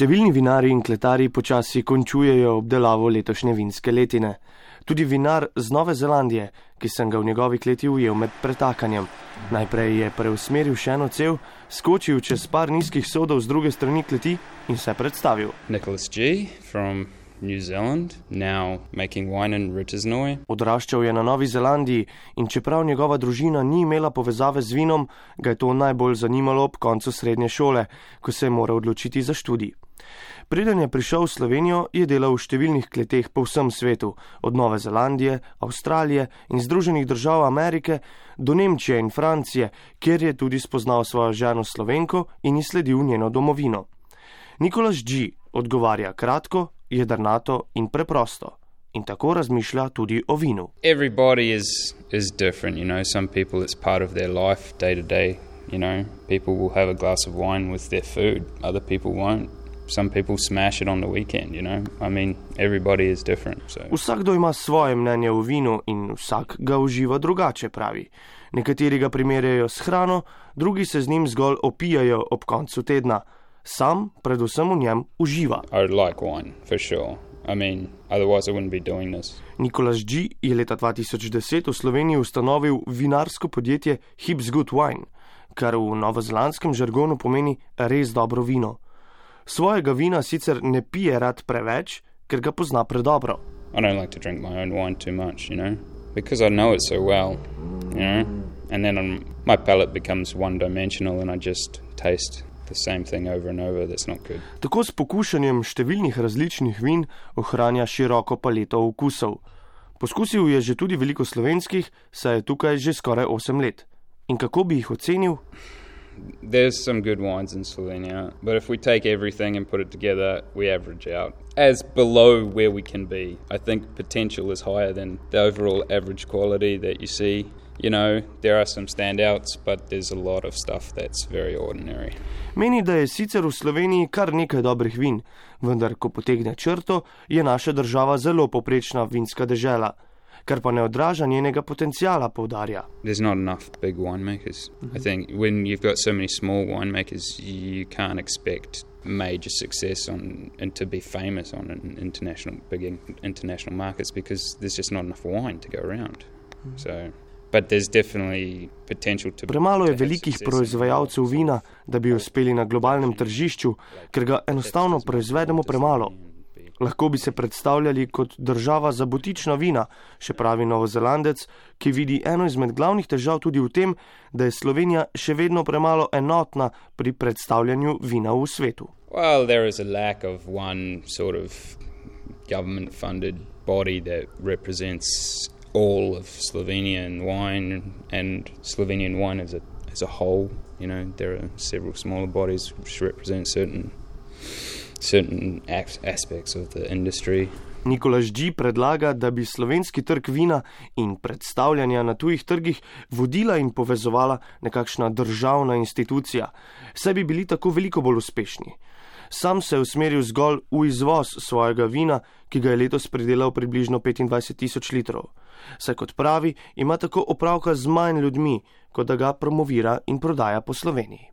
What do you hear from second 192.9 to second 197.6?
represent certain certain aspects of the industry.